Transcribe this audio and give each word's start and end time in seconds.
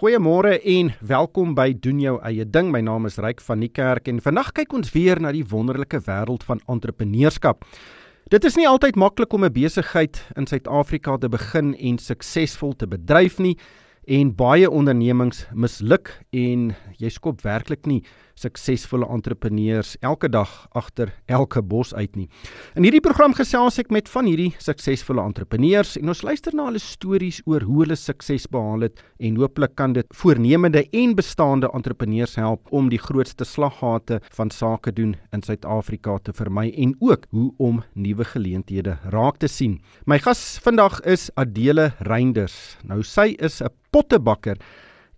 Goeiemôre 0.00 0.54
en 0.64 0.88
welkom 1.04 1.50
by 1.52 1.74
doen 1.76 1.98
jou 2.00 2.14
eie 2.24 2.46
ding. 2.48 2.70
My 2.72 2.80
naam 2.80 3.04
is 3.04 3.18
Ryk 3.20 3.42
van 3.44 3.60
die 3.60 3.68
Kerk 3.68 4.06
en 4.08 4.22
vandag 4.24 4.54
kyk 4.56 4.72
ons 4.78 4.94
weer 4.94 5.18
na 5.20 5.28
die 5.36 5.42
wonderlike 5.44 5.98
wêreld 6.06 6.46
van 6.48 6.62
entrepreneurskap. 6.72 7.66
Dit 8.32 8.46
is 8.48 8.56
nie 8.56 8.64
altyd 8.64 8.96
maklik 8.96 9.36
om 9.36 9.44
'n 9.44 9.52
besigheid 9.52 10.22
in 10.40 10.46
Suid-Afrika 10.46 11.18
te 11.18 11.28
begin 11.28 11.74
en 11.76 11.98
suksesvol 11.98 12.72
te 12.72 12.86
bedryf 12.86 13.36
nie 13.38 13.58
en 14.08 14.32
baie 14.32 14.70
ondernemings 14.70 15.44
misluk 15.52 16.16
en 16.32 16.74
jy 16.96 17.10
skop 17.10 17.42
werklik 17.42 17.84
nie 17.86 18.02
suksesvolle 18.40 19.06
entrepreneurs 19.12 19.96
elke 20.00 20.30
dag 20.32 20.50
agter 20.76 21.12
elke 21.28 21.62
bos 21.62 21.92
uit 21.94 22.16
nie. 22.16 22.28
In 22.78 22.86
hierdie 22.86 23.02
program 23.04 23.34
gesels 23.36 23.78
ek 23.82 23.92
met 23.94 24.08
van 24.08 24.28
hierdie 24.28 24.50
suksesvolle 24.62 25.22
entrepreneurs 25.22 25.96
en 26.00 26.12
ons 26.12 26.22
luister 26.26 26.56
na 26.56 26.68
hulle 26.70 26.82
stories 26.82 27.42
oor 27.50 27.64
hoe 27.68 27.82
hulle 27.84 27.98
sukses 27.98 28.48
behaal 28.50 28.86
het 28.88 29.02
en 29.20 29.38
hooplik 29.40 29.76
kan 29.78 29.94
dit 29.96 30.06
voornemende 30.22 30.84
en 30.96 31.14
bestaande 31.18 31.70
entrepreneurs 31.76 32.36
help 32.40 32.70
om 32.74 32.90
die 32.92 33.00
grootste 33.00 33.44
slaggate 33.44 34.20
van 34.36 34.52
sake 34.54 34.94
doen 34.96 35.16
in 35.36 35.44
Suid-Afrika 35.44 36.18
te 36.24 36.34
vermy 36.36 36.70
en 36.76 36.96
ook 37.00 37.26
hoe 37.34 37.50
om 37.58 37.82
nuwe 37.94 38.24
geleenthede 38.24 38.96
raak 39.12 39.40
te 39.40 39.48
sien. 39.48 39.80
My 40.06 40.18
gas 40.18 40.58
vandag 40.64 41.00
is 41.08 41.28
Adele 41.36 41.90
Reinders. 42.06 42.76
Nou 42.84 43.02
sy 43.02 43.34
is 43.38 43.60
'n 43.62 43.68
pottebakker 43.90 44.56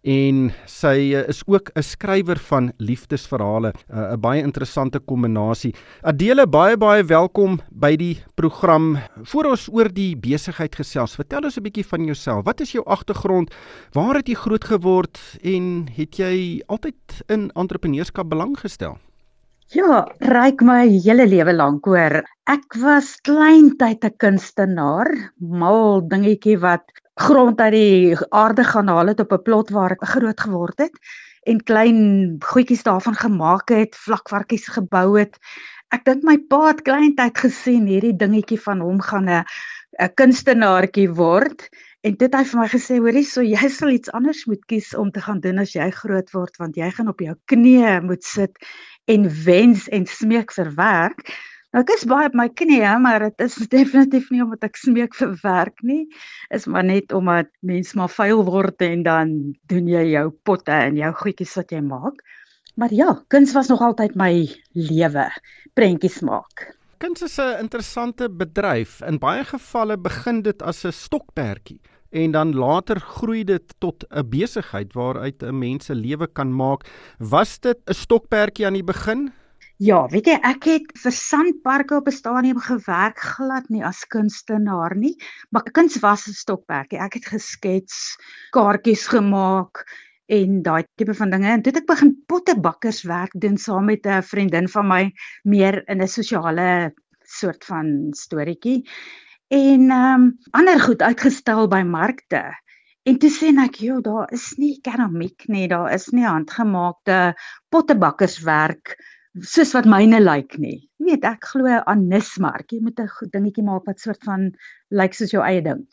en 0.02 0.48
sy 0.66 1.12
uh, 1.14 1.22
is 1.30 1.42
ook 1.46 1.70
'n 1.74 1.82
skrywer 1.82 2.38
van 2.38 2.72
liefdesverhale, 2.78 3.72
uh, 3.90 4.12
'n 4.12 4.20
baie 4.20 4.42
interessante 4.42 4.98
kombinasie. 4.98 5.74
Adele, 6.02 6.46
baie 6.46 6.76
baie 6.76 7.04
welkom 7.04 7.60
by 7.70 7.96
die 7.96 8.18
program. 8.34 8.98
Voor 9.22 9.44
ons 9.44 9.68
oor 9.68 9.88
die 9.88 10.16
besigheid 10.16 10.74
gesels, 10.74 11.14
vertel 11.14 11.44
ons 11.44 11.56
'n 11.56 11.62
bietjie 11.62 11.86
van 11.86 12.04
jouself. 12.04 12.44
Wat 12.44 12.60
is 12.60 12.72
jou 12.72 12.84
agtergrond? 12.84 13.54
Waar 13.92 14.14
het 14.14 14.28
jy 14.28 14.34
groot 14.34 14.64
geword 14.64 15.18
en 15.42 15.88
het 15.94 16.16
jy 16.16 16.62
altyd 16.66 17.22
in 17.28 17.50
entrepreneurskap 17.54 18.28
belang 18.28 18.58
gestel? 18.58 18.98
Ja, 19.72 20.04
ryk 20.18 20.60
my 20.60 20.88
hele 21.00 21.24
lewe 21.26 21.52
lank 21.52 21.84
hoor. 21.84 22.24
Ek 22.44 22.74
was 22.82 23.16
kleintyd 23.24 24.04
'n 24.04 24.16
kunstenaar, 24.18 25.32
mal 25.38 26.02
dingetjie 26.02 26.58
wat 26.58 26.82
grond 27.14 27.60
uit 27.60 27.72
die 27.72 28.16
aarde 28.30 28.64
gaan 28.64 28.88
haal 28.88 29.12
het 29.12 29.20
op 29.20 29.32
'n 29.32 29.42
plot 29.42 29.70
waar 29.70 29.92
ek 29.92 30.04
groot 30.14 30.40
geword 30.40 30.78
het 30.78 30.96
en 31.42 31.62
klein 31.62 32.36
goedjies 32.38 32.82
daarvan 32.82 33.14
gemaak 33.14 33.68
het, 33.68 33.96
vlakvarkies 33.96 34.66
gebou 34.68 35.18
het. 35.18 35.38
Ek 35.90 36.04
dink 36.04 36.22
my 36.22 36.38
pa 36.48 36.66
het 36.68 36.82
kleintyd 36.82 37.38
gesien 37.38 37.86
hierdie 37.86 38.16
dingetjie 38.16 38.60
van 38.60 38.80
hom 38.80 39.00
gaan 39.00 39.28
'n 39.28 39.44
'n 40.00 40.14
kunstenaartjie 40.14 41.10
word 41.12 41.68
en 42.02 42.14
dit 42.16 42.34
hy 42.34 42.44
vir 42.44 42.60
my 42.60 42.68
gesê 42.68 42.98
hoorie 42.98 43.24
so 43.24 43.42
jy 43.42 43.68
sal 43.68 43.90
iets 43.90 44.10
anders 44.10 44.46
moet 44.46 44.64
kies 44.66 44.94
om 44.94 45.10
te 45.10 45.20
gaan 45.20 45.40
doen 45.40 45.58
as 45.58 45.74
jy 45.74 45.90
groot 45.90 46.30
word 46.32 46.56
want 46.56 46.76
jy 46.76 46.90
gaan 46.90 47.08
op 47.08 47.20
jou 47.20 47.34
knieë 47.52 48.00
moet 48.02 48.24
sit 48.24 48.56
en 49.06 49.28
wens 49.44 49.88
en 49.88 50.06
smeek 50.06 50.52
vir 50.52 50.72
werk. 50.76 51.28
Nou 51.72 51.80
ek 51.86 51.90
is 51.94 52.02
baie 52.04 52.28
op 52.28 52.34
my 52.36 52.50
knieë, 52.52 52.96
maar 53.00 53.22
dit 53.24 53.46
is 53.46 53.54
definitief 53.72 54.28
nie 54.32 54.42
omdat 54.44 54.66
ek 54.68 54.76
smeek 54.76 55.16
vir 55.16 55.32
werk 55.40 55.80
nie. 55.88 56.02
Is 56.52 56.68
maar 56.68 56.84
net 56.84 57.14
omdat 57.16 57.48
mens 57.64 57.94
maar 57.96 58.12
vuil 58.12 58.44
word 58.44 58.84
en 58.84 59.06
dan 59.06 59.32
doen 59.72 59.88
jy 59.88 60.04
jou 60.10 60.26
potte 60.44 60.74
en 60.76 61.00
jou 61.00 61.12
goedjies 61.22 61.56
wat 61.56 61.72
jy 61.72 61.80
maak. 61.86 62.20
Maar 62.76 62.92
ja, 62.92 63.08
kuns 63.32 63.56
was 63.56 63.72
nog 63.72 63.80
altyd 63.84 64.14
my 64.16 64.32
lewe, 64.76 65.26
prentjies 65.76 66.20
maak. 66.24 66.68
Kuns 67.00 67.24
is 67.24 67.38
'n 67.40 67.64
interessante 67.64 68.28
bedryf. 68.28 69.00
In 69.08 69.18
baie 69.18 69.44
gevalle 69.44 69.96
begin 69.96 70.42
dit 70.42 70.62
as 70.62 70.84
'n 70.84 70.92
stokperdjie 70.92 71.80
en 72.12 72.32
dan 72.32 72.52
later 72.54 73.00
groei 73.00 73.44
dit 73.44 73.74
tot 73.78 74.04
'n 74.10 74.28
besigheid 74.28 74.92
waaruit 74.92 75.42
'n 75.42 75.58
mens 75.58 75.84
se 75.84 75.94
lewe 75.94 76.26
kan 76.26 76.52
maak. 76.52 76.84
Was 77.18 77.58
dit 77.60 77.78
'n 77.88 77.94
stokperdjie 77.94 78.66
aan 78.66 78.76
die 78.76 78.84
begin? 78.84 79.32
Ja, 79.82 80.04
weet 80.12 80.28
jy, 80.28 80.34
ek 80.46 80.66
het 80.68 80.90
vir 81.02 81.14
Sandparke 81.16 81.96
op 81.96 82.06
'n 82.06 82.14
stadium 82.14 82.58
gewerk, 82.62 83.18
glad 83.18 83.64
nie 83.72 83.82
as 83.82 84.04
kunstenaar 84.14 84.94
nie, 84.94 85.16
maar 85.50 85.64
kuns 85.78 85.96
was 86.04 86.28
'n 86.28 86.36
stokperdjie. 86.38 87.00
Ek 87.02 87.14
het 87.18 87.26
geskets, 87.26 87.96
kaartjies 88.54 89.08
gemaak 89.10 89.82
en 90.28 90.62
daai 90.62 90.84
tipe 90.94 91.14
van 91.14 91.30
dinge. 91.30 91.48
En 91.50 91.62
toe 91.62 91.72
het 91.72 91.80
ek 91.82 91.88
begin 91.88 92.12
pottebakkerswerk 92.26 93.32
doen 93.34 93.58
saam 93.58 93.84
met 93.84 94.06
'n 94.06 94.22
vriendin 94.22 94.68
van 94.68 94.86
my, 94.86 95.12
meer 95.42 95.82
in 95.88 96.02
'n 96.02 96.08
sosiale 96.08 96.94
soort 97.24 97.64
van 97.64 98.12
storieetjie. 98.12 98.88
En 99.48 99.90
ehm 99.90 100.22
um, 100.22 100.38
ander 100.52 100.80
goed 100.80 101.02
uitgestel 101.02 101.66
by 101.68 101.82
markte. 101.82 102.54
En 103.02 103.18
toe 103.18 103.30
sê 103.30 103.50
ek, 103.64 103.74
"Jo, 103.74 104.00
daar 104.00 104.30
is 104.32 104.54
nie 104.56 104.78
keramiek 104.80 105.48
nie, 105.48 105.66
daar 105.68 105.92
is 105.92 106.06
nie 106.12 106.24
handgemaakte 106.24 107.34
pottebakkerswerk 107.68 108.96
soos 109.40 109.72
wat 109.72 109.88
myne 109.88 110.20
lyk 110.20 110.58
nie. 110.60 110.88
Jy 111.00 111.06
weet, 111.08 111.24
ek 111.24 111.48
glo 111.54 111.66
aan 111.66 112.08
nismark. 112.08 112.72
Jy 112.72 112.80
moet 112.82 113.00
'n 113.00 113.30
dingetjie 113.32 113.64
maak 113.64 113.86
wat 113.86 114.00
soort 114.00 114.22
van 114.24 114.52
lyk 114.90 115.14
soos 115.14 115.32
jou 115.32 115.42
eie 115.42 115.62
ding. 115.62 115.86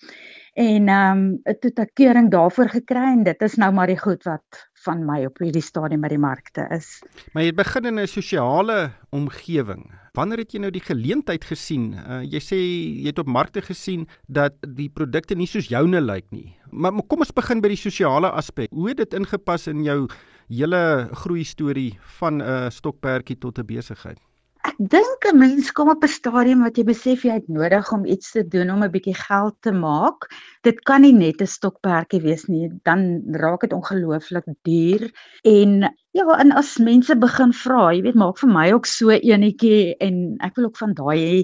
En 0.55 0.89
ehm 0.89 1.17
um, 1.17 1.39
het 1.45 1.61
tot 1.61 1.79
'n 1.79 1.91
keuring 1.93 2.29
daarvoor 2.31 2.69
gekry 2.69 3.15
en 3.15 3.23
dit 3.23 3.41
is 3.41 3.55
nou 3.55 3.71
maar 3.71 3.87
die 3.87 3.97
goed 3.97 4.23
wat 4.23 4.69
van 4.83 5.05
my 5.05 5.25
op 5.25 5.37
hierdie 5.39 5.63
stadium 5.63 6.01
by 6.01 6.07
die 6.07 6.17
markte 6.17 6.67
is. 6.71 7.01
Maar 7.33 7.43
jy 7.43 7.53
begin 7.53 7.85
in 7.85 7.99
'n 7.99 8.07
sosiale 8.07 8.91
omgewing. 9.09 9.91
Wanneer 10.13 10.37
het 10.37 10.51
jy 10.51 10.59
nou 10.59 10.71
die 10.71 10.83
geleentheid 10.83 11.43
gesien? 11.43 11.93
Uh, 11.93 12.23
jy 12.23 12.39
sê 12.39 12.57
jy 13.01 13.07
het 13.07 13.19
op 13.19 13.27
markte 13.27 13.61
gesien 13.61 14.07
dat 14.27 14.53
die 14.67 14.89
produkte 14.89 15.35
nie 15.35 15.47
soos 15.47 15.67
joune 15.67 16.01
lyk 16.01 16.25
nie. 16.31 16.55
Maar, 16.71 16.93
maar 16.93 17.07
kom 17.07 17.19
ons 17.19 17.31
begin 17.33 17.61
by 17.61 17.69
die 17.69 17.77
sosiale 17.77 18.29
aspek. 18.29 18.69
Hoe 18.71 18.89
het 18.89 18.97
dit 18.97 19.13
ingepas 19.13 19.67
in 19.67 19.83
jou 19.83 20.07
hele 20.49 21.09
groei 21.23 21.43
storie 21.43 21.99
van 22.19 22.41
'n 22.41 22.71
stokperdjie 22.71 23.37
tot 23.37 23.59
'n 23.59 23.65
besigheid? 23.65 24.19
Ek 24.67 24.75
dink 24.77 25.25
'n 25.25 25.37
mens 25.39 25.71
kom 25.71 25.89
op 25.89 26.03
'n 26.03 26.07
stadium 26.07 26.63
wat 26.65 26.77
jy 26.77 26.83
besef 26.83 27.23
jy 27.23 27.33
het 27.37 27.47
nodig 27.47 27.91
om 27.93 28.05
iets 28.05 28.31
te 28.31 28.43
doen 28.47 28.69
om 28.69 28.83
'n 28.83 28.91
bietjie 28.91 29.15
geld 29.15 29.55
te 29.61 29.71
maak. 29.71 30.27
Dit 30.63 30.81
kan 30.83 31.01
nie 31.01 31.13
net 31.13 31.41
'n 31.41 31.47
stokperdjie 31.47 32.21
wees 32.21 32.45
nie, 32.47 32.69
dan 32.83 33.23
raak 33.31 33.61
dit 33.61 33.73
ongelooflik 33.73 34.45
duur 34.63 35.11
en 35.43 35.95
ja, 36.11 36.25
en 36.39 36.51
as 36.51 36.77
mense 36.77 37.15
begin 37.15 37.53
vra, 37.53 37.93
jy 37.93 38.01
weet, 38.01 38.15
maak 38.15 38.37
vir 38.37 38.49
my 38.49 38.71
ook 38.71 38.85
so 38.85 39.09
enetjie 39.09 39.95
en 39.99 40.35
ek 40.41 40.55
wil 40.55 40.65
ook 40.65 40.77
van 40.77 40.93
daai 40.93 41.19
hê, 41.19 41.43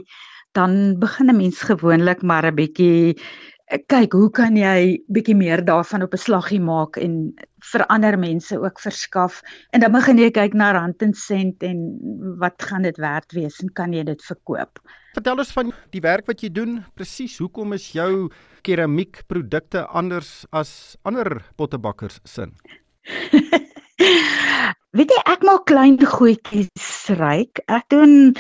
dan 0.54 1.00
begin 1.00 1.30
'n 1.30 1.38
mens 1.38 1.62
gewoonlik 1.62 2.22
maar 2.22 2.46
'n 2.46 2.56
bietjie 2.56 3.16
kyk 3.90 4.14
hoe 4.14 4.30
kan 4.30 4.58
jy 4.58 5.02
bietjie 5.10 5.36
meer 5.36 5.64
daarvan 5.66 6.04
op 6.06 6.14
'n 6.14 6.18
slaggie 6.18 6.62
maak 6.62 6.98
en 6.98 7.34
vir 7.72 7.86
ander 7.94 8.18
mense 8.20 8.58
ook 8.60 8.80
verskaf. 8.80 9.42
En 9.72 9.84
dan 9.84 9.92
begin 9.96 10.18
jy 10.22 10.32
kyk 10.32 10.54
na 10.54 10.72
rand 10.76 11.02
en 11.02 11.14
sent 11.14 11.64
en 11.64 11.82
wat 12.42 12.62
gaan 12.70 12.88
dit 12.88 12.98
werd 12.98 13.36
wees 13.38 13.60
en 13.64 13.74
kan 13.74 13.94
jy 13.94 14.04
dit 14.04 14.22
verkoop? 14.28 14.82
Vertel 15.16 15.40
ons 15.40 15.54
van 15.56 15.72
die 15.96 16.04
werk 16.04 16.28
wat 16.28 16.44
jy 16.44 16.52
doen. 16.52 16.80
Presies 16.96 17.38
hoekom 17.40 17.74
is 17.78 17.92
jou 17.96 18.30
keramiekprodukte 18.68 19.86
anders 19.88 20.44
as 20.52 20.98
ander 21.08 21.40
pottebakkers 21.56 22.20
sin? 22.24 22.56
Weet 24.96 25.12
jy, 25.12 25.22
ek 25.28 25.42
maak 25.44 25.66
klein 25.68 25.98
goedjies 26.00 26.92
ryk. 27.20 27.60
Ek 27.68 27.84
doen 27.92 28.32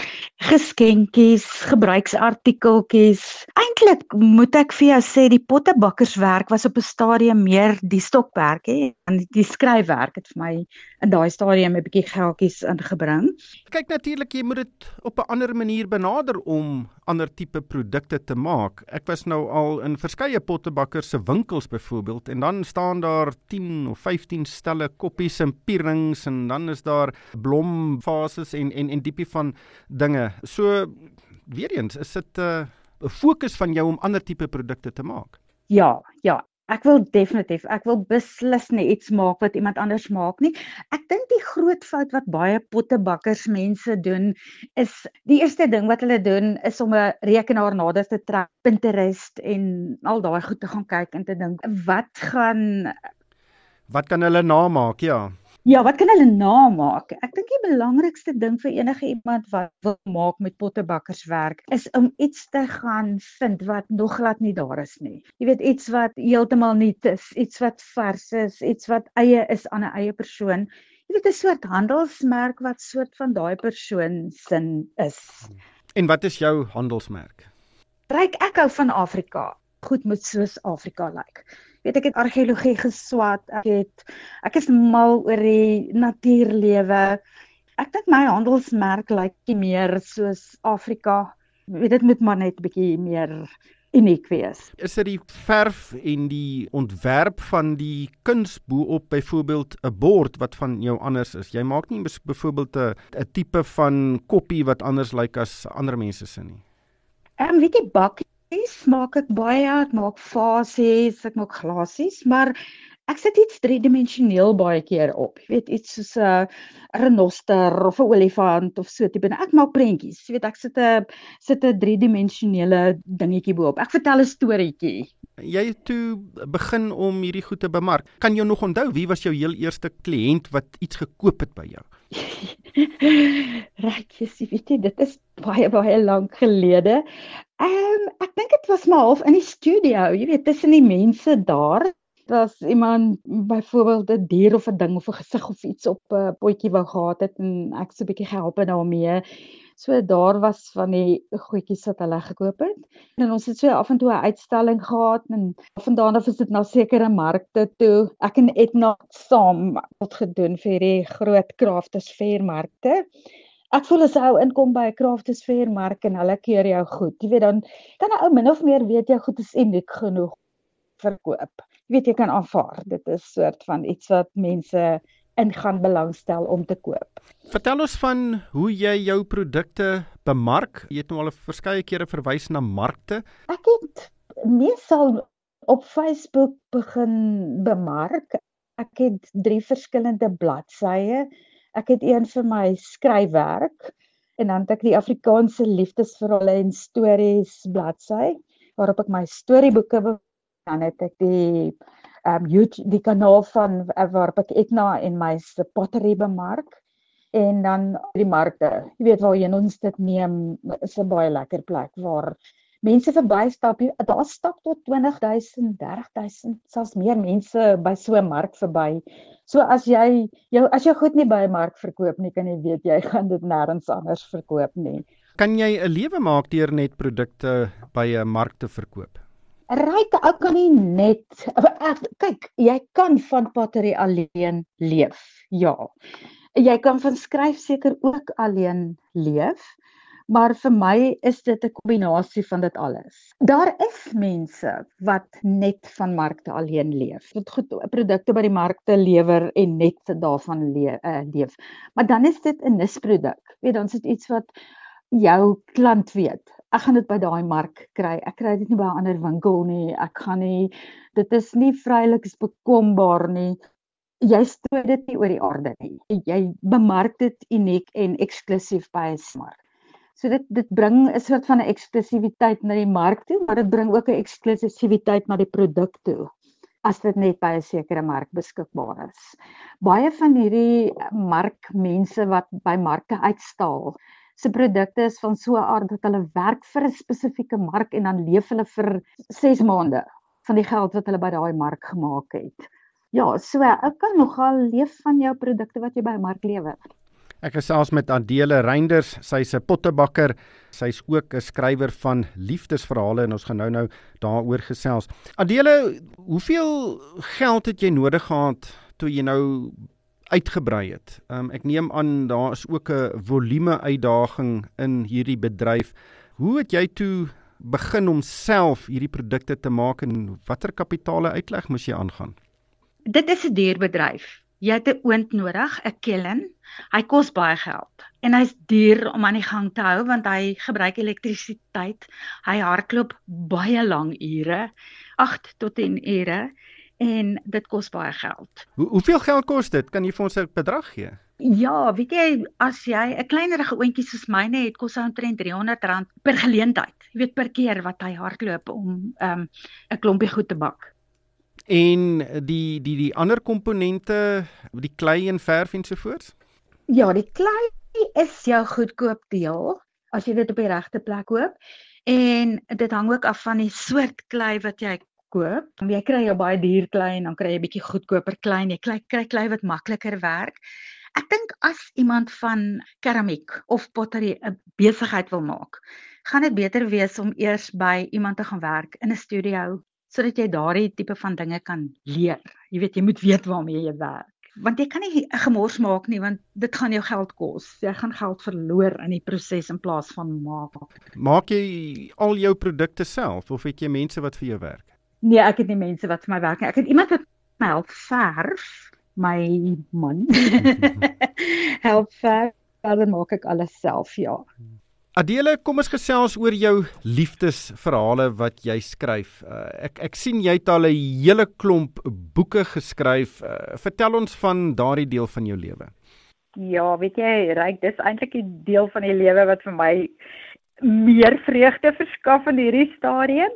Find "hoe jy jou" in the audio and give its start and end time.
178.51-179.23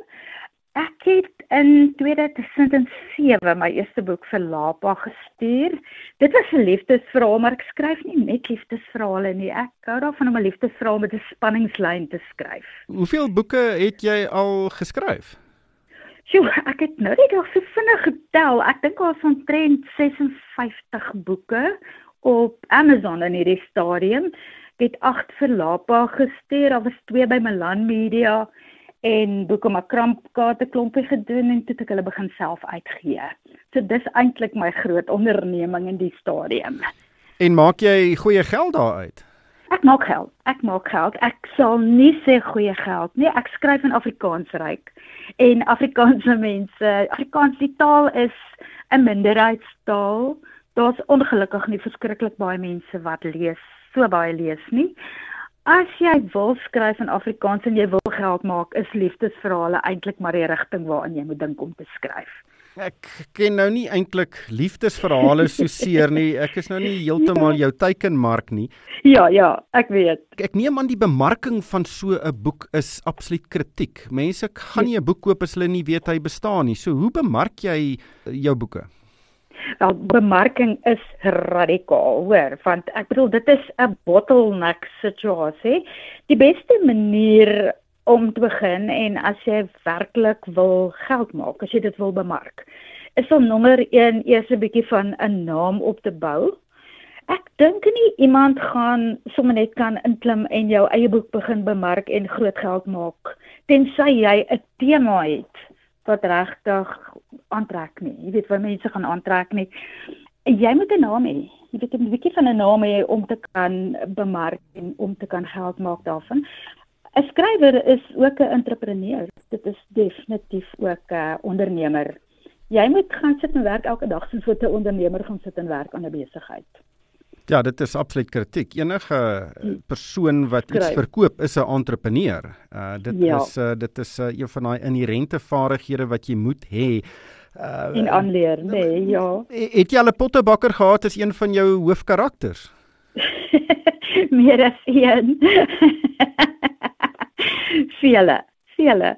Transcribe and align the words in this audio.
Ek 0.78 1.02
het 1.02 1.42
in 1.50 1.94
2007 1.98 3.58
my 3.58 3.68
eerste 3.74 4.02
boek 4.06 4.22
vir 4.30 4.38
Lapa 4.38 4.94
gestuur. 5.02 5.72
Dit 6.22 6.32
was 6.32 6.52
'n 6.52 6.62
liefdesverhaal, 6.62 7.38
maar 7.38 7.52
ek 7.52 7.64
skryf 7.70 8.04
nie 8.04 8.24
net 8.24 8.48
liefdesverhale 8.48 9.34
nie. 9.34 9.50
Ek 9.50 9.70
hou 9.82 10.00
daarvan 10.00 10.28
om 10.28 10.36
'n 10.36 10.42
liefdesverhaal 10.42 10.98
met 10.98 11.12
'n 11.12 11.22
spanningslyn 11.34 12.08
te 12.08 12.20
skryf. 12.30 12.66
Hoeveel 12.86 13.32
boeke 13.32 13.56
het 13.56 14.00
jy 14.00 14.26
al 14.30 14.68
geskryf? 14.68 15.36
Sjoe, 16.24 16.46
ek 16.66 16.80
het 16.80 16.98
nou 16.98 17.14
net 17.16 17.30
so 17.52 17.60
vinnig 17.74 18.02
getel. 18.02 18.62
Ek 18.62 18.82
dink 18.82 18.98
daar 18.98 19.16
is 19.16 19.22
omtrent 19.22 19.84
56 19.96 21.12
boeke 21.14 21.78
op 22.20 22.54
Amazon 22.68 23.22
in 23.22 23.32
hierdie 23.32 23.62
stadium. 23.70 24.26
Ek 24.78 24.92
het 24.92 25.00
8 25.00 25.32
vir 25.32 25.48
Lapa 25.48 26.06
gestuur. 26.06 26.68
Daar 26.68 26.82
was 26.82 27.00
2 27.06 27.26
by 27.26 27.38
Milan 27.38 27.86
Media 27.86 28.48
en 29.00 29.46
boeke 29.46 29.68
maar 29.68 29.86
krampkaarte 29.86 30.66
klompie 30.66 31.04
gedoen 31.08 31.50
en 31.50 31.64
toe 31.64 31.76
ek 31.78 31.88
hulle 31.88 32.04
begin 32.04 32.28
self 32.36 32.64
uitgee. 32.64 33.30
So 33.72 33.80
dis 33.80 34.04
eintlik 34.12 34.54
my 34.54 34.70
groot 34.82 35.08
onderneming 35.10 35.88
in 35.88 35.96
die 35.96 36.14
stadium. 36.20 36.80
En 37.40 37.54
maak 37.54 37.80
jy 37.80 38.14
goeie 38.20 38.44
geld 38.44 38.74
daaruit? 38.76 39.24
Ek 39.70 39.84
maak 39.86 40.04
geld. 40.04 40.30
Ek 40.50 40.62
maak 40.66 40.88
geld. 40.90 41.16
Ek 41.22 41.46
sal 41.56 41.78
nie 41.78 42.12
sê 42.26 42.40
goeie 42.42 42.74
geld 42.74 43.14
nie. 43.14 43.30
Ek 43.38 43.48
skryf 43.54 43.84
in 43.86 43.94
Afrikaans 43.96 44.50
ryk. 44.58 44.90
En 45.38 45.62
Afrikaanse 45.70 46.36
mense, 46.48 46.94
Afrikaans 47.14 47.58
die 47.62 47.72
taal 47.78 48.10
is 48.18 48.34
'n 48.90 49.06
minderheidstaal. 49.06 50.36
Daar's 50.74 51.00
ongelukkig 51.06 51.66
nie 51.66 51.80
verskriklik 51.80 52.36
baie 52.36 52.58
mense 52.58 53.02
wat 53.02 53.24
lees, 53.24 53.62
so 53.94 54.08
baie 54.08 54.34
lees 54.34 54.64
nie. 54.70 54.94
As 55.68 55.88
jy 56.00 56.14
wil 56.32 56.54
skryf 56.64 57.00
in 57.04 57.10
Afrikaans 57.12 57.66
en 57.68 57.76
jy 57.76 57.84
wil 57.92 58.12
geld 58.14 58.44
maak, 58.48 58.72
is 58.80 58.88
liefdesverhale 58.96 59.82
eintlik 59.84 60.16
maar 60.16 60.32
die 60.32 60.46
rigting 60.48 60.86
waarin 60.88 61.18
jy 61.18 61.24
moet 61.28 61.38
dink 61.42 61.60
om 61.60 61.74
te 61.76 61.84
skryf. 61.96 62.30
Ek 62.80 63.10
ken 63.36 63.58
nou 63.58 63.66
nie 63.68 63.84
eintlik 63.92 64.38
liefdesverhale 64.48 65.48
so 65.52 65.66
seer 65.68 66.08
nie. 66.14 66.38
Ek 66.38 66.56
is 66.56 66.70
nou 66.70 66.78
nie 66.80 66.94
heeltemal 67.02 67.58
ja. 67.58 67.66
jou 67.66 67.70
teikenmark 67.82 68.54
nie. 68.56 68.68
Ja, 69.04 69.26
ja, 69.28 69.50
ek 69.76 69.90
weet. 69.92 70.22
Ek 70.40 70.56
neem 70.56 70.78
aan 70.80 70.88
die 70.88 70.96
bemarking 70.96 71.60
van 71.66 71.84
so 71.84 72.16
'n 72.16 72.32
boek 72.32 72.68
is 72.72 73.02
absoluut 73.04 73.44
kritiek. 73.50 74.06
Mense 74.10 74.48
gaan 74.54 74.86
nie 74.86 74.96
'n 74.96 75.04
boek 75.04 75.20
koop 75.20 75.42
as 75.42 75.54
hulle 75.54 75.68
nie 75.68 75.84
weet 75.84 76.06
hy 76.06 76.18
bestaan 76.20 76.66
nie. 76.66 76.74
So 76.74 76.92
hoe 76.92 77.10
bemark 77.10 77.60
jy 77.60 77.98
jou 78.24 78.54
boeke? 78.54 78.86
Wel 79.78 79.94
bemarking 80.12 80.78
is 80.88 81.02
radikaal, 81.22 82.24
hoor, 82.24 82.56
want 82.62 82.90
ek 82.98 83.08
bedoel 83.08 83.30
dit 83.30 83.48
is 83.48 83.64
'n 83.78 83.96
bottleneck 84.04 84.88
situasie. 85.00 85.86
Die 86.26 86.36
beste 86.36 86.80
manier 86.84 87.74
om 88.04 88.32
te 88.32 88.40
begin 88.40 88.88
en 88.88 89.16
as 89.16 89.36
jy 89.44 89.66
werklik 89.84 90.44
wil 90.44 90.92
geld 91.06 91.32
maak, 91.32 91.62
as 91.62 91.72
jy 91.72 91.80
dit 91.80 91.96
wil 91.96 92.12
bemark, 92.12 92.66
is 93.14 93.30
om 93.30 93.46
nommer 93.46 93.78
1 93.90 94.22
eers 94.26 94.50
'n 94.50 94.60
bietjie 94.60 94.86
van 94.88 95.14
'n 95.18 95.44
naam 95.44 95.82
op 95.82 96.00
te 96.02 96.10
bou. 96.10 96.56
Ek 97.28 97.46
dink 97.56 97.84
nie 97.84 98.12
iemand 98.16 98.60
gaan 98.60 99.18
sommer 99.26 99.54
net 99.54 99.74
kan 99.74 99.98
inklim 100.04 100.46
en 100.46 100.68
jou 100.68 100.88
eie 100.90 101.08
boek 101.08 101.30
begin 101.30 101.64
bemark 101.64 102.08
en 102.08 102.28
groot 102.28 102.58
geld 102.58 102.86
maak 102.86 103.36
tensy 103.70 104.10
jy 104.24 104.46
'n 104.50 104.62
tema 104.82 105.22
het 105.22 105.56
wat 106.04 106.24
regtig 106.24 107.14
aantrek 107.48 108.00
nie. 108.00 108.16
Jy 108.24 108.30
weet 108.30 108.46
waar 108.48 108.60
mense 108.60 108.88
gaan 108.88 109.04
aantrek 109.04 109.52
nie. 109.52 109.68
Jy 110.44 110.74
moet 110.74 110.92
'n 110.92 111.00
naam 111.00 111.24
hê. 111.24 111.50
Jy 111.70 111.78
weet 111.78 111.94
'n 111.94 112.10
bietjie 112.10 112.32
van 112.32 112.48
'n 112.48 112.56
naam 112.56 112.82
hê 112.82 113.04
om 113.06 113.26
te 113.26 113.38
kan 113.52 113.96
bemark 114.08 114.60
en 114.74 114.94
om 114.96 115.16
te 115.16 115.26
kan 115.26 115.46
geld 115.46 115.78
maak 115.78 116.04
daarvan. 116.04 116.46
'n 117.16 117.22
Skrywer 117.22 117.86
is 117.86 118.02
ook 118.16 118.38
'n 118.40 118.52
entrepreneur. 118.58 119.28
Dit 119.48 119.66
is 119.66 119.78
definitief 119.88 120.68
ook 120.78 121.10
'n 121.10 121.38
ondernemer. 121.42 122.16
Jy 122.68 122.88
moet 122.88 123.12
gaan 123.12 123.38
sit 123.40 123.54
en 123.54 123.62
werk 123.62 123.84
elke 123.84 124.06
dag 124.06 124.28
soos 124.30 124.44
wat 124.44 124.62
'n 124.62 124.66
ondernemer 124.66 125.24
gaan 125.24 125.40
sit 125.42 125.56
en 125.58 125.68
werk 125.68 125.94
aan 125.94 126.06
'n 126.06 126.10
besigheid. 126.10 126.70
Ja, 127.50 127.62
dit 127.66 127.80
is 127.80 127.96
absoluut 127.98 128.28
kritiek. 128.30 128.74
Enige 128.78 129.48
hm. 129.60 129.74
persoon 129.86 130.48
wat 130.48 130.70
iets 130.70 130.92
verkoop 130.94 131.40
is 131.42 131.56
'n 131.56 131.66
entrepreneur. 131.66 132.42
Uh 132.72 132.94
dit 133.02 133.14
ja. 133.18 133.36
is 133.36 133.56
uh, 133.56 133.72
dit 133.78 133.98
is 133.98 134.18
uh, 134.18 134.38
een 134.38 134.48
van 134.48 134.62
daai 134.62 134.80
inherente 134.80 135.38
vaardighede 135.38 136.06
wat 136.06 136.26
jy 136.26 136.34
moet 136.34 136.64
hê. 136.70 137.02
Uh 137.56 137.96
en 137.96 138.08
aanleer, 138.08 138.64
nee, 138.64 139.06
ja. 139.06 139.44
Het 139.48 139.90
jy 139.90 139.98
al 139.98 140.06
'n 140.06 140.16
pottebakker 140.16 140.72
gehad 140.72 141.04
as 141.04 141.16
een 141.16 141.34
van 141.34 141.52
jou 141.52 141.82
hoofkarakters? 141.82 142.72
Meer 144.38 144.64
as 144.64 144.80
een. 144.84 145.38
Vele 148.00 148.44
vele. 148.80 149.16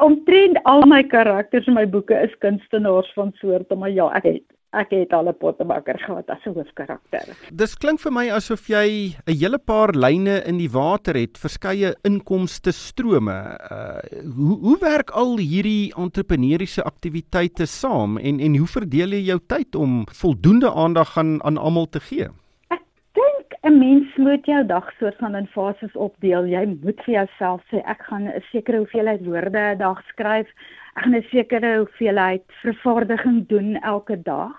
Omtrent 0.00 0.58
al 0.62 0.84
my 0.86 1.02
karakters 1.02 1.66
in 1.66 1.74
my 1.74 1.86
boeke 1.88 2.14
is 2.14 2.34
kunstenaars 2.38 3.12
van 3.16 3.32
soorte, 3.40 3.74
maar 3.74 3.90
ja, 3.90 4.10
ek 4.18 4.28
het 4.28 4.44
ek 4.72 4.92
het 4.94 5.12
al 5.12 5.28
'n 5.28 5.34
pottebakker 5.34 5.98
gehad 5.98 6.30
as 6.30 6.44
'n 6.46 6.54
hoofkarakter. 6.54 7.34
Dis 7.52 7.74
klink 7.74 8.00
vir 8.00 8.12
my 8.12 8.30
asof 8.30 8.68
jy 8.68 9.16
'n 9.26 9.34
hele 9.34 9.58
paar 9.58 9.90
lyne 9.94 10.42
in 10.46 10.58
die 10.58 10.70
water 10.70 11.14
het, 11.14 11.38
verskeie 11.38 11.94
inkomste 12.04 12.72
strome. 12.72 13.58
Uh 13.70 14.00
hoe 14.36 14.58
hoe 14.58 14.78
werk 14.78 15.10
al 15.10 15.38
hierdie 15.38 15.92
entrepreneursiese 15.96 16.82
aktiwiteite 16.82 17.66
saam 17.66 18.18
en 18.18 18.40
en 18.40 18.56
hoe 18.56 18.66
verdeel 18.66 19.10
jy 19.10 19.24
jou 19.24 19.40
tyd 19.46 19.74
om 19.74 20.04
voldoende 20.06 20.72
aandag 20.72 21.18
aan 21.18 21.42
aan 21.44 21.58
almal 21.58 21.88
te 21.88 22.00
gee? 22.00 22.28
Ek 22.68 22.82
dink 23.12 23.48
'n 23.62 23.78
mens 23.78 24.16
moet 24.16 24.46
jou 24.46 24.66
dag 24.66 24.92
soort 24.98 25.16
van 25.16 25.34
in 25.34 25.46
fases 25.46 25.94
opdeel. 25.94 26.46
Jy 26.46 26.78
moet 26.82 27.00
vir 27.04 27.14
jouself 27.14 27.62
sê 27.72 27.82
ek 27.84 28.02
gaan 28.02 28.28
'n 28.28 28.42
sekere 28.52 28.76
hoeveelheid 28.76 29.24
woorde 29.24 29.74
'n 29.74 29.78
dag 29.78 30.02
skryf 30.06 30.46
gaan 31.00 31.16
'n 31.16 31.26
sekere 31.30 31.76
hoeveelheid 31.76 32.44
vervaardiging 32.62 33.48
doen 33.48 33.76
elke 33.80 34.22
dag. 34.22 34.56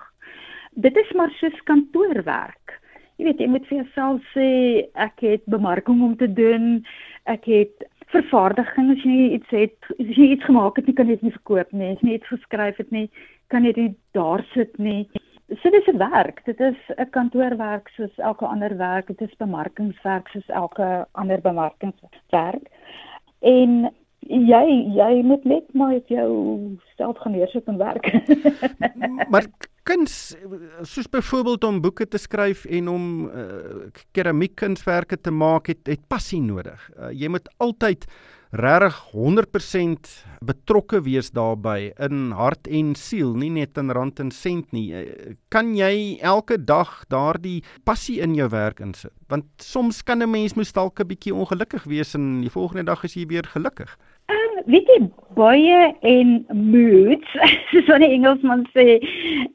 Dit 0.71 0.95
is 0.97 1.11
maar 1.11 1.29
soos 1.29 1.63
kantoorwerk. 1.63 2.79
Jy 3.17 3.25
weet, 3.25 3.39
jy 3.39 3.47
moet 3.47 3.67
vir 3.67 3.77
jouself 3.77 4.21
sê 4.33 4.49
ek 4.93 5.19
het 5.19 5.43
bemarking 5.45 6.01
om 6.01 6.15
te 6.17 6.33
doen. 6.33 6.85
Ek 7.23 7.45
het 7.45 7.85
vervaardiging 8.07 8.91
as 8.91 9.03
jy 9.03 9.17
iets 9.37 9.49
het, 9.49 9.77
as 9.99 10.15
jy 10.15 10.31
iets 10.35 10.47
gemaak 10.47 10.75
het, 10.75 10.89
kan 10.95 11.07
jy 11.07 11.19
dit 11.19 11.27
nie 11.27 11.37
verkoop 11.37 11.71
nie. 11.71 11.91
As 11.91 12.01
jy 12.01 12.15
iets 12.17 12.27
geskryf 12.27 12.77
het 12.77 12.91
nie, 12.91 13.09
kan 13.47 13.63
jy 13.63 13.73
dit 13.73 13.97
daar 14.17 14.45
sit 14.53 14.77
nie. 14.79 15.07
So 15.61 15.69
dis 15.69 15.87
'n 15.87 15.97
werk. 15.97 16.41
Dit 16.45 16.59
is 16.59 16.77
'n 16.97 17.09
kantoorwerk 17.09 17.89
soos 17.89 18.17
elke 18.17 18.45
ander 18.45 18.77
werk. 18.77 19.07
Dit 19.07 19.21
is 19.21 19.37
bemarkingswerk 19.37 20.27
soos 20.27 20.47
elke 20.47 21.05
ander 21.11 21.41
bemarkingswerk. 21.41 22.65
En 23.41 23.91
jy 24.27 24.65
jy 24.95 25.21
moet 25.25 25.43
net 25.45 25.73
maar 25.73 25.95
op 25.95 26.07
jou 26.07 26.31
self 26.97 27.17
gaan 27.17 27.35
neersit 27.35 27.67
en 27.67 27.77
werk. 27.77 28.07
maar 29.33 29.47
kuns 29.83 30.35
soos 30.85 31.09
byvoorbeeld 31.09 31.63
om 31.63 31.81
boeke 31.81 32.07
te 32.07 32.17
skryf 32.21 32.65
en 32.65 32.87
om 32.87 33.07
uh, 33.25 33.87
keramiekkunswerke 34.13 35.17
te 35.21 35.31
maak 35.31 35.71
het 35.73 35.87
het 35.89 36.05
passie 36.07 36.41
nodig. 36.41 36.89
Uh, 36.97 37.09
jy 37.11 37.31
moet 37.33 37.49
altyd 37.57 38.05
regtig 38.51 38.97
100% 39.13 40.07
betrokke 40.43 40.99
wees 41.05 41.31
daarbey 41.31 41.93
in 42.03 42.33
hart 42.35 42.67
en 42.67 42.91
siel, 42.99 43.31
nie 43.39 43.49
net 43.49 43.77
in 43.79 43.93
rand 43.95 44.19
en 44.19 44.31
sent 44.31 44.73
nie. 44.75 44.91
Eh, 44.91 45.35
kan 45.49 45.71
jy 45.77 46.19
elke 46.19 46.57
dag 46.59 47.05
daardie 47.07 47.61
passie 47.87 48.19
in 48.21 48.35
jou 48.35 48.49
werk 48.51 48.81
insit? 48.83 49.13
Want 49.31 49.47
soms 49.57 50.03
kan 50.03 50.21
'n 50.21 50.31
mens 50.31 50.55
mos 50.55 50.73
dalk 50.73 50.99
'n 50.99 51.07
bietjie 51.07 51.33
ongelukkig 51.33 51.83
wees 51.85 52.13
en 52.13 52.41
die 52.41 52.49
volgende 52.49 52.83
dag 52.83 53.03
is 53.03 53.13
jy 53.13 53.25
weer 53.25 53.47
gelukkig. 53.47 53.97
Um, 54.29 54.61
weet 54.65 54.87
jy 54.87 54.99
baie 55.35 55.79
en 56.01 56.45
moods, 56.53 57.33
soos 57.71 57.87
wat 57.89 58.03
die 58.03 58.13
Engelsman 58.13 58.67
sê, 58.75 58.99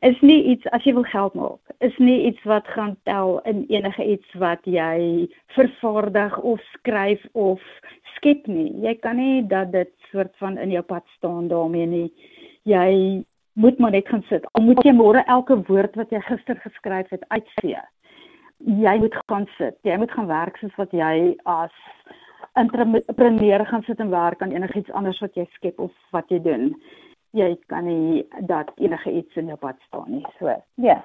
is 0.01 0.19
nie 0.21 0.43
iets 0.55 0.67
as 0.77 0.85
jy 0.85 0.97
wil 0.97 1.07
geld 1.13 1.39
maak 1.39 1.67
is 1.79 1.97
nie 1.99 2.27
iets 2.27 2.43
wat 2.43 2.69
gaan 2.69 2.97
tel 3.03 3.39
in 3.45 3.65
enige 3.69 4.05
iets 4.05 4.33
wat 4.41 4.61
jy 4.65 5.29
vervaardig 5.47 6.39
of 6.39 6.61
skryf 6.73 7.25
of 7.33 7.61
skep 8.15 8.47
nie. 8.47 8.71
Jy 8.81 8.95
kan 9.05 9.17
nie 9.21 9.43
dat 9.49 9.73
dit 9.73 9.93
soort 10.11 10.33
van 10.41 10.57
in 10.59 10.73
jou 10.73 10.83
pad 10.83 11.05
staan 11.17 11.49
daarmee 11.49 11.87
nie. 11.87 12.09
Jy 12.63 13.23
moet 13.53 13.79
maar 13.79 13.91
net 13.91 14.09
gaan 14.09 14.25
sit. 14.29 14.47
Al 14.53 14.65
moet 14.65 14.81
jy 14.85 14.95
môre 14.97 15.25
elke 15.27 15.59
woord 15.69 15.97
wat 16.01 16.11
jy 16.11 16.21
gister 16.25 16.57
geskryf 16.65 17.13
het 17.13 17.25
uitvee. 17.29 17.83
Jy 18.65 18.97
moet 19.03 19.17
gaan 19.29 19.49
sit. 19.59 19.77
Jy 19.85 19.97
moet 20.01 20.13
gaan 20.13 20.31
werk 20.33 20.57
soos 20.57 20.75
wat 20.81 20.93
jy 20.97 21.37
as 21.45 21.75
entrepreneur 22.57 23.67
gaan 23.67 23.83
sit 23.83 24.01
en 24.01 24.11
werk 24.11 24.43
aan 24.43 24.53
enigiets 24.53 24.91
anders 24.91 25.21
wat 25.21 25.35
jy 25.35 25.47
skep 25.55 25.79
of 25.79 25.93
wat 26.13 26.31
jy 26.31 26.43
doen 26.43 26.73
jy 27.37 27.53
kan 27.71 27.87
nie 27.87 28.25
dat 28.49 28.73
enige 28.81 29.13
iets 29.21 29.37
in 29.41 29.51
jou 29.51 29.59
pad 29.61 29.79
staan 29.89 30.09
nie. 30.19 30.25
So, 30.39 30.53
ja. 30.83 31.01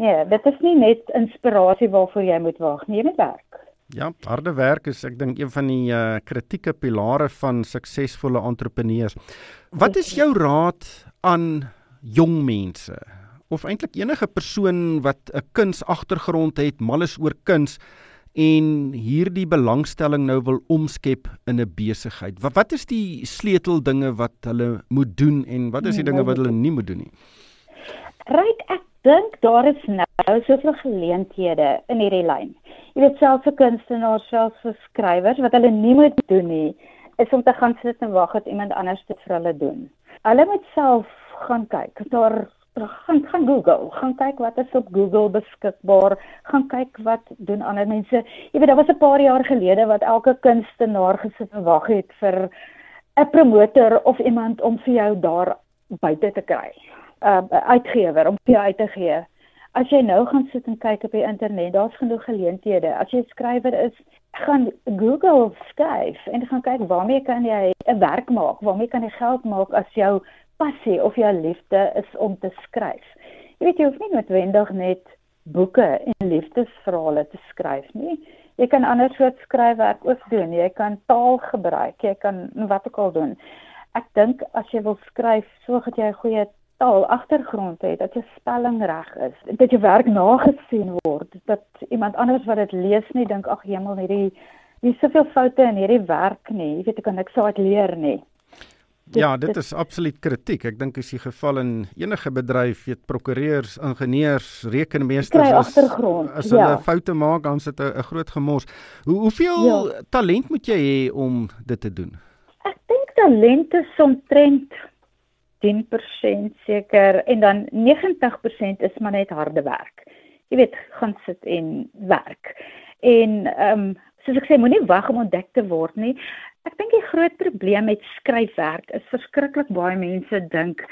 Nee, 0.00 0.24
dit 0.30 0.48
is 0.50 0.58
nie 0.64 0.74
net 0.78 1.12
inspirasie 1.16 1.88
waarvoor 1.92 2.26
jy 2.26 2.38
moet 2.42 2.58
wag 2.62 2.84
nie, 2.88 3.00
jy 3.00 3.08
moet 3.10 3.20
werk. 3.20 3.62
Ja, 3.94 4.10
harde 4.26 4.56
werk 4.56 4.88
is 4.90 5.04
ek 5.06 5.14
dink 5.20 5.38
een 5.38 5.52
van 5.54 5.68
die 5.70 5.92
uh, 5.94 6.18
kritieke 6.26 6.74
pilare 6.74 7.28
van 7.38 7.62
suksesvolle 7.64 8.42
entrepreneurs. 8.42 9.14
Wat 9.70 9.96
is 9.96 10.10
jou 10.18 10.32
raad 10.34 10.88
aan 11.22 11.68
jong 12.02 12.40
mense 12.46 12.98
of 13.54 13.62
eintlik 13.62 13.94
enige 13.94 14.26
persoon 14.26 15.02
wat 15.06 15.30
'n 15.30 15.46
kunsagtergrond 15.54 16.58
het, 16.58 16.80
mal 16.80 17.02
is 17.02 17.14
oor 17.18 17.34
kuns? 17.44 17.78
En 18.36 18.92
hierdie 18.92 19.46
belangstelling 19.48 20.26
nou 20.28 20.42
wil 20.44 20.58
omskep 20.68 21.28
in 21.48 21.60
'n 21.60 21.72
besigheid. 21.74 22.36
Wat 22.42 22.54
wat 22.54 22.72
is 22.72 22.84
die 22.86 23.24
sleuteldinge 23.24 24.14
wat 24.16 24.36
hulle 24.44 24.82
moet 24.88 25.16
doen 25.16 25.44
en 25.48 25.70
wat 25.70 25.86
is 25.86 25.96
die 25.96 26.04
dinge 26.04 26.24
wat 26.24 26.36
hulle 26.36 26.52
nie 26.52 26.70
moet 26.70 26.86
doen 26.86 26.98
nie? 26.98 27.12
Ryk 28.28 28.60
ek 28.68 28.84
dink 29.02 29.40
daar 29.40 29.66
is 29.66 29.82
nou 29.86 30.40
soveel 30.46 30.74
geleenthede 30.82 31.80
in 31.88 32.00
hierdie 32.00 32.26
lyn. 32.26 32.54
Jy 32.94 33.00
weet 33.02 33.18
selfs 33.18 33.44
vir 33.44 33.52
kunstenaars, 33.52 34.28
selfs 34.28 34.60
vir 34.62 34.76
skrywers 34.84 35.38
wat 35.38 35.52
hulle 35.52 35.70
nie 35.70 35.94
moet 35.94 36.16
doen 36.28 36.46
nie, 36.48 36.76
is 37.18 37.32
om 37.32 37.42
te 37.42 37.52
gaan 37.52 37.78
sit 37.82 37.96
en 38.00 38.12
wag 38.12 38.32
dat 38.32 38.46
iemand 38.46 38.72
anders 38.72 39.04
dit 39.06 39.18
vir 39.24 39.36
hulle 39.36 39.56
doen. 39.56 39.90
Hulle 40.22 40.44
moet 40.44 40.64
self 40.74 41.06
gaan 41.46 41.66
kyk. 41.66 42.10
Daar 42.10 42.48
gaan 42.84 43.24
gaan 43.26 43.46
Google, 43.46 43.90
gaan 43.90 44.14
kyk 44.14 44.38
wat 44.38 44.58
is 44.58 44.72
op 44.72 44.88
Google 44.92 45.30
beskikbaar, 45.30 46.18
gaan 46.42 46.66
kyk 46.68 46.98
wat 47.02 47.22
doen 47.36 47.62
ander 47.62 47.86
mense. 47.88 48.24
Jy 48.52 48.58
weet 48.58 48.68
daar 48.68 48.76
was 48.76 48.88
'n 48.88 48.98
paar 48.98 49.20
jaar 49.20 49.44
gelede 49.44 49.86
wat 49.86 50.02
elke 50.02 50.36
kunstenaar 50.40 51.18
gesit 51.18 51.52
en 51.52 51.62
wag 51.62 51.86
het 51.86 52.12
vir 52.20 52.48
'n 53.16 53.30
promotor 53.30 54.02
of 54.02 54.18
iemand 54.18 54.60
om 54.60 54.78
vir 54.78 54.94
jou 54.94 55.20
daar 55.20 55.56
buite 55.88 56.32
te 56.32 56.42
kry. 56.42 56.72
'n 57.20 57.48
uh, 57.50 57.60
uitgewer 57.68 58.28
om 58.28 58.36
vir 58.44 58.54
jou 58.54 58.64
uit 58.64 58.76
te 58.76 58.86
gee. 58.86 59.24
As 59.72 59.88
jy 59.90 60.00
nou 60.00 60.26
gaan 60.26 60.48
sit 60.52 60.66
en 60.66 60.78
kyk 60.78 61.02
op 61.04 61.10
die 61.12 61.22
internet, 61.22 61.72
daar's 61.72 61.96
genoeg 61.96 62.24
geleenthede. 62.24 62.94
As 62.96 63.10
jy 63.10 63.24
skrywer 63.28 63.74
is, 63.84 63.92
gaan 64.30 64.70
Google 64.84 65.50
skryf 65.68 66.26
en 66.26 66.46
gaan 66.46 66.60
kyk 66.60 66.80
waarmee 66.88 67.20
kan 67.22 67.44
jy 67.44 67.72
'n 67.86 67.98
werk 67.98 68.30
maak? 68.30 68.60
Waarmee 68.60 68.88
kan 68.88 69.02
jy 69.02 69.10
geld 69.10 69.44
maak 69.44 69.72
as 69.72 69.92
jou 69.94 70.22
passie 70.56 71.02
of 71.02 71.16
jou 71.16 71.32
liefde 71.32 71.92
is 71.94 72.16
om 72.16 72.38
te 72.38 72.50
skryf. 72.64 73.04
Jy 73.58 73.68
weet 73.68 73.78
jy 73.78 73.88
hoef 73.88 74.00
nie 74.02 74.12
noodwendig 74.12 74.72
net 74.76 75.16
boeke 75.54 75.86
en 75.98 76.28
liefdesverhale 76.28 77.26
te 77.30 77.38
skryf 77.50 77.86
nie. 77.94 78.18
Jy 78.56 78.66
kan 78.72 78.84
ander 78.88 79.12
soort 79.16 79.38
skryfwerk 79.44 80.04
ook 80.08 80.22
doen. 80.32 80.52
Jy 80.52 80.68
kan 80.76 80.98
taal 81.06 81.38
gebruik. 81.38 82.00
Jy 82.02 82.14
kan 82.20 82.46
wat 82.70 82.86
ook 82.88 82.98
al 82.98 83.12
doen. 83.12 83.34
Ek 83.96 84.08
dink 84.18 84.42
as 84.52 84.68
jy 84.72 84.82
wil 84.84 84.98
skryf, 85.08 85.46
sorg 85.64 85.84
dat 85.84 85.96
jy 85.96 86.08
'n 86.08 86.20
goeie 86.22 86.46
taal 86.76 87.06
agtergrond 87.06 87.82
het, 87.82 87.98
dat 87.98 88.12
jou 88.14 88.24
spelling 88.36 88.84
reg 88.84 89.16
is, 89.16 89.56
dat 89.56 89.70
jou 89.70 89.80
werk 89.80 90.06
nagesien 90.06 90.96
word, 91.04 91.32
dat 91.44 91.64
iemand 91.88 92.16
anders 92.16 92.44
wat 92.44 92.56
dit 92.56 92.72
lees 92.72 93.08
nie 93.14 93.24
dink 93.24 93.46
ag 93.46 93.62
hemel 93.62 93.96
hierdie 93.96 94.32
hier's 94.84 94.98
soveel 95.00 95.24
foute 95.24 95.62
in 95.62 95.76
hierdie 95.80 96.04
werk 96.06 96.50
nie. 96.50 96.76
Jy 96.76 96.82
weet 96.84 96.98
ek 96.98 97.04
kan 97.04 97.14
niks 97.14 97.36
uit 97.36 97.58
leer 97.58 97.96
nie. 97.96 98.18
Dit, 99.06 99.20
ja, 99.22 99.36
dit, 99.38 99.56
is 99.56 99.68
absoluut 99.70 100.16
kritiek. 100.18 100.64
Ek 100.66 100.78
dink 100.80 100.96
as 100.98 101.12
jy 101.14 101.20
geval 101.22 101.60
in 101.60 101.68
enige 101.94 102.30
bedryf, 102.34 102.80
weet 102.88 103.04
prokureurs, 103.06 103.76
ingenieurs, 103.78 104.48
rekenmeesters 104.72 105.52
as 105.54 105.76
as 105.78 106.50
hulle 106.50 106.64
ja. 106.64 106.80
foute 106.82 107.14
maak, 107.14 107.44
dan 107.44 107.62
sit 107.62 107.78
'n 107.78 108.02
groot 108.02 108.30
gemors. 108.34 108.66
Hoe 109.04 109.20
hoeveel 109.28 109.62
ja. 109.66 110.02
talent 110.10 110.50
moet 110.50 110.66
jy 110.66 110.78
hê 110.78 110.98
om 111.14 111.46
dit 111.66 111.80
te 111.80 111.92
doen? 111.92 112.18
Ek 112.66 112.78
dink 112.90 113.14
talent 113.14 113.74
is 113.74 114.02
omtrent 114.02 114.74
10% 115.62 116.50
seker 116.66 117.22
en 117.24 117.40
dan 117.40 117.68
90% 117.70 118.82
is 118.82 118.98
maar 118.98 119.12
net 119.12 119.30
harde 119.30 119.62
werk. 119.62 120.02
Jy 120.50 120.56
weet, 120.56 120.74
gaan 120.98 121.14
sit 121.26 121.42
en 121.44 121.90
werk. 122.10 122.56
En 123.00 123.46
ehm 123.46 123.78
um, 123.78 123.94
soos 124.26 124.40
ek 124.42 124.48
sê, 124.50 124.58
moenie 124.58 124.82
wag 124.90 125.06
om 125.12 125.22
ontdek 125.22 125.52
te 125.54 125.62
word 125.70 125.94
nie. 125.94 126.16
Ek 126.66 126.74
dink 126.80 126.90
die 126.90 127.06
groot 127.10 127.36
probleem 127.38 127.84
met 127.84 128.02
skryfwerk 128.16 128.90
is 128.90 129.04
verskriklik 129.12 129.68
baie 129.70 129.96
mense 129.96 130.40
dink 130.50 130.82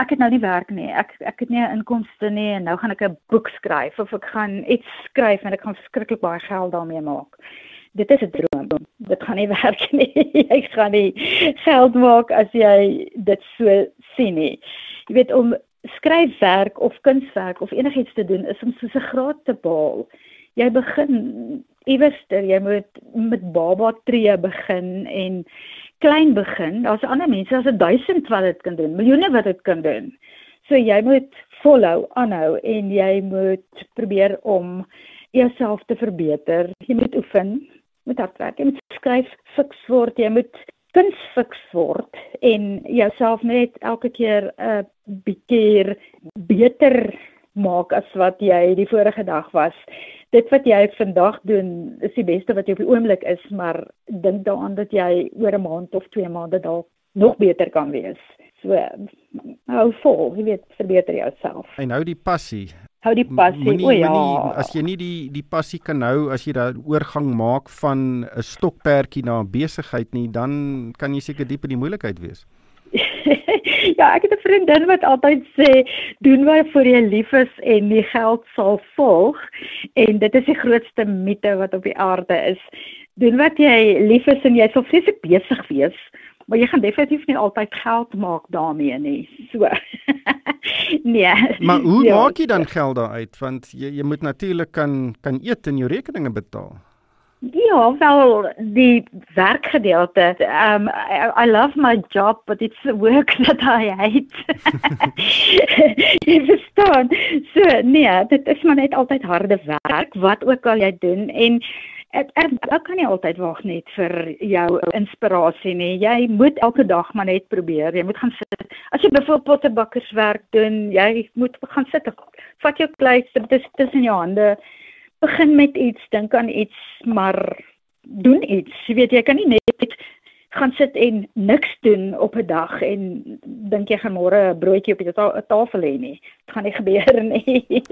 ek 0.00 0.14
het 0.14 0.20
nou 0.22 0.30
nie 0.32 0.40
werk 0.40 0.70
nie. 0.72 0.88
Ek 0.88 1.12
ek 1.20 1.40
het 1.44 1.50
nie 1.50 1.60
'n 1.60 1.78
inkomste 1.78 2.30
nie 2.30 2.54
en 2.56 2.64
nou 2.64 2.76
gaan 2.76 2.92
ek 2.92 3.02
'n 3.02 3.16
boek 3.28 3.48
skryf 3.48 3.98
of 3.98 4.12
ek 4.14 4.24
gaan 4.24 4.64
iets 4.64 4.88
skryf 5.04 5.44
en 5.44 5.52
ek 5.52 5.60
gaan 5.62 5.74
verskriklik 5.74 6.20
baie 6.20 6.40
geld 6.40 6.72
daarmee 6.72 7.00
maak. 7.00 7.36
Dit 7.94 8.10
is 8.10 8.22
'n 8.22 8.30
droom. 8.30 8.68
Dit 8.98 9.22
gaan 9.22 9.36
nie 9.36 9.48
werk 9.62 9.92
nie. 9.92 10.12
jy 10.32 10.62
gaan 10.72 10.92
nie 10.92 11.12
geld 11.64 11.94
maak 11.94 12.30
as 12.30 12.50
jy 12.52 13.10
dit 13.16 13.42
so 13.58 13.86
sien 14.16 14.34
nie. 14.34 14.60
Jy 15.08 15.14
weet 15.14 15.32
om 15.32 15.54
skryfwerk 15.96 16.80
of 16.80 17.00
kunswerk 17.00 17.60
of 17.60 17.72
enigiets 17.72 18.14
te 18.14 18.24
doen 18.24 18.46
is 18.46 18.62
om 18.62 18.72
so 18.80 18.86
'n 18.86 19.08
graad 19.12 19.44
te 19.44 19.54
behaal. 19.54 20.08
Jy 20.54 20.70
begin 20.70 21.64
iewerster 21.90 22.44
jy 22.46 22.58
moet 22.62 23.00
met 23.14 23.44
baba 23.52 23.92
tree 24.04 24.36
begin 24.38 25.06
en 25.06 25.44
klein 26.02 26.34
begin. 26.34 26.82
Daar's 26.82 27.04
ander 27.06 27.28
mense, 27.28 27.50
daar's 27.50 27.78
1000 27.78 28.28
wat 28.28 28.42
dit 28.42 28.62
kan 28.62 28.76
doen, 28.76 28.96
miljoene 28.96 29.30
wat 29.30 29.44
dit 29.44 29.62
kan 29.62 29.82
doen. 29.82 30.12
So 30.68 30.78
jy 30.78 31.00
moet 31.02 31.30
volhou, 31.62 32.06
aanhou 32.18 32.58
en 32.58 32.90
jy 32.90 33.20
moet 33.22 33.86
probeer 33.94 34.38
om 34.42 34.82
jouself 35.30 35.82
te 35.86 35.96
verbeter. 35.96 36.70
Jy 36.86 36.98
moet 36.98 37.16
oefen, 37.16 37.54
moet 38.04 38.18
hard 38.18 38.38
werk, 38.42 38.58
jy 38.58 38.70
moet 38.70 38.82
skryf 38.98 39.30
fiks 39.56 39.82
word, 39.88 40.18
jy 40.18 40.30
moet 40.32 40.64
kuns 40.92 41.20
fiks 41.34 41.60
word 41.72 42.18
en 42.44 42.82
jouself 42.84 43.42
net 43.46 43.78
elke 43.80 44.10
keer 44.12 44.50
'n 44.58 44.64
uh, 44.68 44.82
bietjie 45.24 45.96
beter 46.50 47.14
maak 47.52 47.92
as 47.92 48.08
wat 48.14 48.40
jy 48.40 48.74
die 48.74 48.88
vorige 48.88 49.24
dag 49.24 49.50
was 49.52 49.74
dit 50.32 50.48
wat 50.52 50.66
jy 50.68 50.86
vandag 50.96 51.38
doen 51.48 51.72
is 52.00 52.14
die 52.16 52.24
beste 52.24 52.54
wat 52.56 52.68
jy 52.68 52.76
op 52.76 52.80
die 52.82 52.88
oomblik 52.88 53.24
is, 53.28 53.42
maar 53.50 53.82
dink 54.24 54.46
daaraan 54.46 54.78
dat 54.78 54.92
jy 54.92 55.28
oor 55.36 55.52
'n 55.52 55.62
maand 55.62 55.94
of 55.94 56.08
2 56.16 56.28
maande 56.28 56.60
dalk 56.60 56.88
nog 57.12 57.36
beter 57.36 57.70
kan 57.70 57.90
wees. 57.90 58.20
So 58.62 58.78
hou 59.66 59.92
vol, 60.02 60.34
jy 60.36 60.44
weet, 60.44 60.64
verbeter 60.78 61.14
jouself. 61.14 61.66
En 61.78 61.90
hou 61.90 62.04
die 62.04 62.16
passie. 62.16 62.70
Hou 63.02 63.14
die 63.14 63.26
passie. 63.26 63.64
Moenie, 63.64 63.86
o 63.86 63.90
ja. 63.90 64.08
Moenie, 64.08 64.54
as 64.56 64.72
jy 64.72 64.82
nie 64.82 64.96
die 64.96 65.30
die 65.30 65.42
passie 65.42 65.80
kan 65.82 66.02
hou 66.02 66.30
as 66.30 66.46
jy 66.46 66.52
daai 66.52 66.78
oorgang 66.86 67.34
maak 67.34 67.68
van 67.68 68.24
'n 68.24 68.42
stokperdjie 68.42 69.24
na 69.24 69.40
'n 69.42 69.50
besigheid 69.50 70.14
nie, 70.14 70.28
dan 70.28 70.92
kan 70.96 71.14
jy 71.14 71.20
seker 71.20 71.44
diep 71.44 71.64
in 71.64 71.70
die 71.70 71.82
moeilikheid 71.82 72.18
wees. 72.20 72.46
ja, 73.98 74.14
ek 74.14 74.26
het 74.26 74.34
'n 74.36 74.42
vriendin 74.44 74.86
wat 74.86 75.04
altyd 75.04 75.44
sê 75.58 75.84
doen 76.26 76.44
wat 76.44 76.70
vir 76.74 76.86
jy 76.86 77.00
lief 77.08 77.32
is 77.32 77.52
en 77.62 77.88
die 77.88 78.04
geld 78.12 78.44
sal 78.56 78.80
volg 78.96 79.38
en 79.94 80.18
dit 80.18 80.34
is 80.34 80.44
die 80.44 80.58
grootste 80.58 81.04
mite 81.04 81.56
wat 81.56 81.74
op 81.74 81.82
die 81.82 81.96
aarde 81.96 82.36
is. 82.54 82.60
Doen 83.14 83.36
wat 83.36 83.58
jy 83.58 83.98
lief 84.08 84.26
is 84.26 84.44
en 84.44 84.56
jy 84.56 84.68
sal 84.72 84.84
vreeslik 84.88 85.20
besig 85.20 85.68
wees, 85.68 85.98
maar 86.46 86.58
jy 86.58 86.66
gaan 86.66 86.84
definitief 86.84 87.26
nie 87.26 87.36
altyd 87.36 87.74
geld 87.74 88.14
maak 88.14 88.44
daarmee 88.48 88.98
nie. 88.98 89.28
So. 89.52 89.68
nee. 91.16 91.34
Maar 91.60 91.80
hoe 91.80 92.04
ja. 92.04 92.16
maak 92.16 92.38
jy 92.38 92.46
dan 92.46 92.66
geld 92.66 92.96
daaruit 92.96 93.38
want 93.38 93.72
jy 93.72 93.92
jy 93.98 94.06
moet 94.06 94.22
natuurlik 94.22 94.72
kan 94.72 95.14
kan 95.20 95.40
eet 95.42 95.66
en 95.66 95.78
jou 95.78 95.90
rekeninge 95.90 96.32
betaal. 96.32 96.78
Ja, 97.50 97.96
wel 97.98 98.52
die 98.56 99.04
werkgedeelte. 99.34 100.36
Um 100.38 100.88
I, 100.88 101.30
I 101.36 101.50
love 101.50 101.72
my 101.74 102.02
job 102.08 102.42
but 102.46 102.60
it's 102.60 102.78
the 102.82 102.96
work 102.96 103.34
that 103.46 103.60
I 103.62 103.90
hate. 103.90 104.34
jy 106.28 106.36
verstaan. 106.46 107.08
So 107.54 107.80
nee, 107.82 108.26
dit 108.28 108.46
is 108.46 108.62
maar 108.62 108.78
net 108.78 108.94
altyd 108.94 109.22
harde 109.22 109.58
werk 109.64 110.14
wat 110.14 110.44
ook 110.46 110.66
al 110.66 110.84
jy 110.84 110.92
doen 111.02 111.28
en 111.28 111.58
ek, 112.14 112.30
ek, 112.38 112.52
ek 112.68 112.84
kan 112.86 113.00
nie 113.00 113.08
altyd 113.08 113.40
wag 113.42 113.58
net 113.66 113.90
vir 113.96 114.14
jou 114.38 114.78
inspirasie 114.94 115.74
nie. 115.74 115.96
Jy 115.98 116.28
moet 116.30 116.60
elke 116.62 116.86
dag 116.86 117.10
maar 117.18 117.26
net 117.26 117.48
probeer. 117.50 117.96
Jy 117.96 118.04
moet 118.06 118.20
gaan 118.22 118.34
sit. 118.38 118.68
As 118.94 119.02
jy 119.02 119.10
byvoorbeeld 119.16 119.48
pottebakkerswerk 119.48 120.46
doen, 120.54 120.92
jy 120.94 121.26
moet 121.34 121.58
gaan 121.74 121.90
sit. 121.90 122.06
Vat 122.62 122.78
jou 122.78 122.88
klei, 123.02 123.24
dit 123.34 123.58
is 123.58 123.66
tussen 123.80 124.06
jou 124.06 124.14
hande. 124.20 124.54
Begin 125.22 125.54
met 125.54 125.76
iets, 125.78 126.02
dink 126.10 126.34
aan 126.34 126.48
iets, 126.48 126.78
maar 127.06 127.38
doen 128.02 128.42
iets. 128.42 128.86
Jy 128.86 128.94
weet 128.98 129.14
jy 129.14 129.22
kan 129.22 129.38
nie 129.38 129.46
net 129.54 129.94
gaan 130.52 130.72
sit 130.76 130.96
en 130.96 131.22
niks 131.32 131.70
doen 131.80 132.18
op 132.18 132.36
'n 132.36 132.46
dag 132.46 132.82
en 132.82 133.22
dink 133.44 133.88
jy 133.88 133.98
gaan 133.98 134.12
môre 134.12 134.52
'n 134.52 134.58
broodjie 134.58 134.92
op 134.92 134.98
die 134.98 135.12
ta 135.12 135.40
tafel 135.48 135.80
hê 135.80 135.98
nie. 135.98 136.20
Dit 136.46 136.54
gaan 136.54 136.64
nie 136.64 136.72
gebeur 136.80 137.22
nie. 137.22 137.82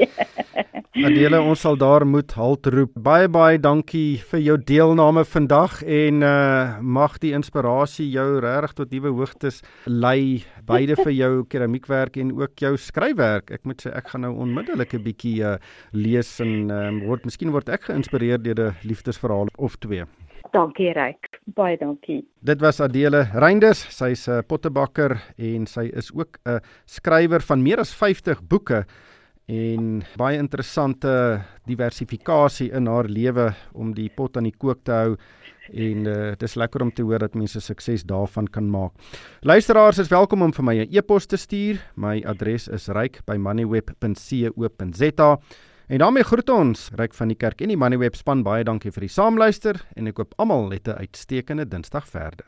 Adele, 1.06 1.40
ons 1.40 1.60
sal 1.60 1.76
daar 1.76 2.06
moet 2.06 2.32
halt 2.32 2.66
roep. 2.66 2.90
Baie 2.94 3.28
baie 3.28 3.58
dankie 3.58 4.18
vir 4.30 4.40
jou 4.40 4.56
deelname 4.58 5.24
vandag 5.24 5.82
en 5.82 6.22
uh 6.22 6.78
mag 6.80 7.18
die 7.18 7.32
inspirasie 7.32 8.10
jou 8.10 8.40
regtig 8.40 8.72
tot 8.72 8.90
nuwe 8.90 9.08
hoogtes 9.08 9.62
lei, 9.86 10.44
beide 10.66 10.96
vir 10.96 11.12
jou 11.12 11.44
keramiekwerk 11.44 12.16
en 12.16 12.32
ook 12.32 12.58
jou 12.58 12.76
skryfwerk. 12.76 13.50
Ek 13.50 13.64
moet 13.64 13.80
sê 13.82 13.94
ek 13.96 14.08
gaan 14.08 14.20
nou 14.20 14.34
onmiddellik 14.36 14.94
'n 14.94 15.02
bietjie 15.02 15.42
uh 15.42 15.56
lees 15.92 16.40
en 16.40 16.70
uh, 16.70 16.90
word 17.06 17.24
miskien 17.24 17.52
word 17.52 17.68
ek 17.68 17.88
geïnspireer 17.88 18.42
deur 18.42 18.60
'n 18.68 18.74
liefdesverhaal 18.82 19.48
of 19.58 19.76
twee. 19.76 20.04
Dankie 20.52 20.92
Ryk. 20.92 21.40
Baie 21.54 21.76
dankie. 21.78 22.24
Dit 22.42 22.60
was 22.60 22.80
Adele 22.80 23.28
Reinders. 23.34 23.86
Sy's 23.90 24.28
'n 24.28 24.42
pottebakker 24.46 25.20
en 25.38 25.66
sy 25.66 25.90
is 25.94 26.10
ook 26.12 26.38
'n 26.46 26.60
skrywer 26.86 27.40
van 27.40 27.62
meer 27.62 27.78
as 27.78 27.94
50 27.94 28.42
boeke 28.42 28.84
en 29.50 30.04
baie 30.16 30.38
interessante 30.38 31.42
diversifikasie 31.66 32.70
in 32.72 32.86
haar 32.86 33.08
lewe 33.10 33.54
om 33.74 33.94
die 33.94 34.10
pot 34.14 34.36
aan 34.36 34.44
die 34.44 34.56
kook 34.56 34.84
te 34.84 34.92
hou 34.92 35.16
en 35.70 36.06
uh, 36.06 36.30
dit 36.34 36.42
is 36.42 36.54
lekker 36.58 36.82
om 36.82 36.90
te 36.94 37.02
hoor 37.06 37.18
dat 37.18 37.34
mense 37.38 37.60
sukses 37.60 38.02
daarvan 38.02 38.46
kan 38.50 38.70
maak. 38.70 38.92
Luisteraars 39.42 39.98
is 39.98 40.08
welkom 40.10 40.42
om 40.42 40.52
vir 40.52 40.64
my 40.64 40.74
'n 40.80 40.88
e-pos 40.90 41.26
te 41.26 41.36
stuur. 41.36 41.80
My 41.96 42.22
adres 42.26 42.68
is 42.68 42.88
ryk@moneyweb.co.za. 42.88 45.38
En 45.90 45.98
daarmee 45.98 46.22
groet 46.22 46.50
ons 46.50 46.90
Ryk 46.94 47.14
van 47.18 47.32
die 47.32 47.36
Kerk 47.36 47.64
en 47.64 47.72
die 47.72 47.76
Moneyweb 47.76 48.14
span 48.14 48.44
baie 48.46 48.62
dankie 48.62 48.92
vir 48.94 49.08
die 49.08 49.10
saamluister 49.10 49.80
en 49.98 50.06
ek 50.06 50.20
hoop 50.22 50.36
almal 50.38 50.70
het 50.70 50.86
'n 50.86 51.02
uitstekende 51.02 51.66
Dinsdag 51.66 52.06
verder. 52.06 52.46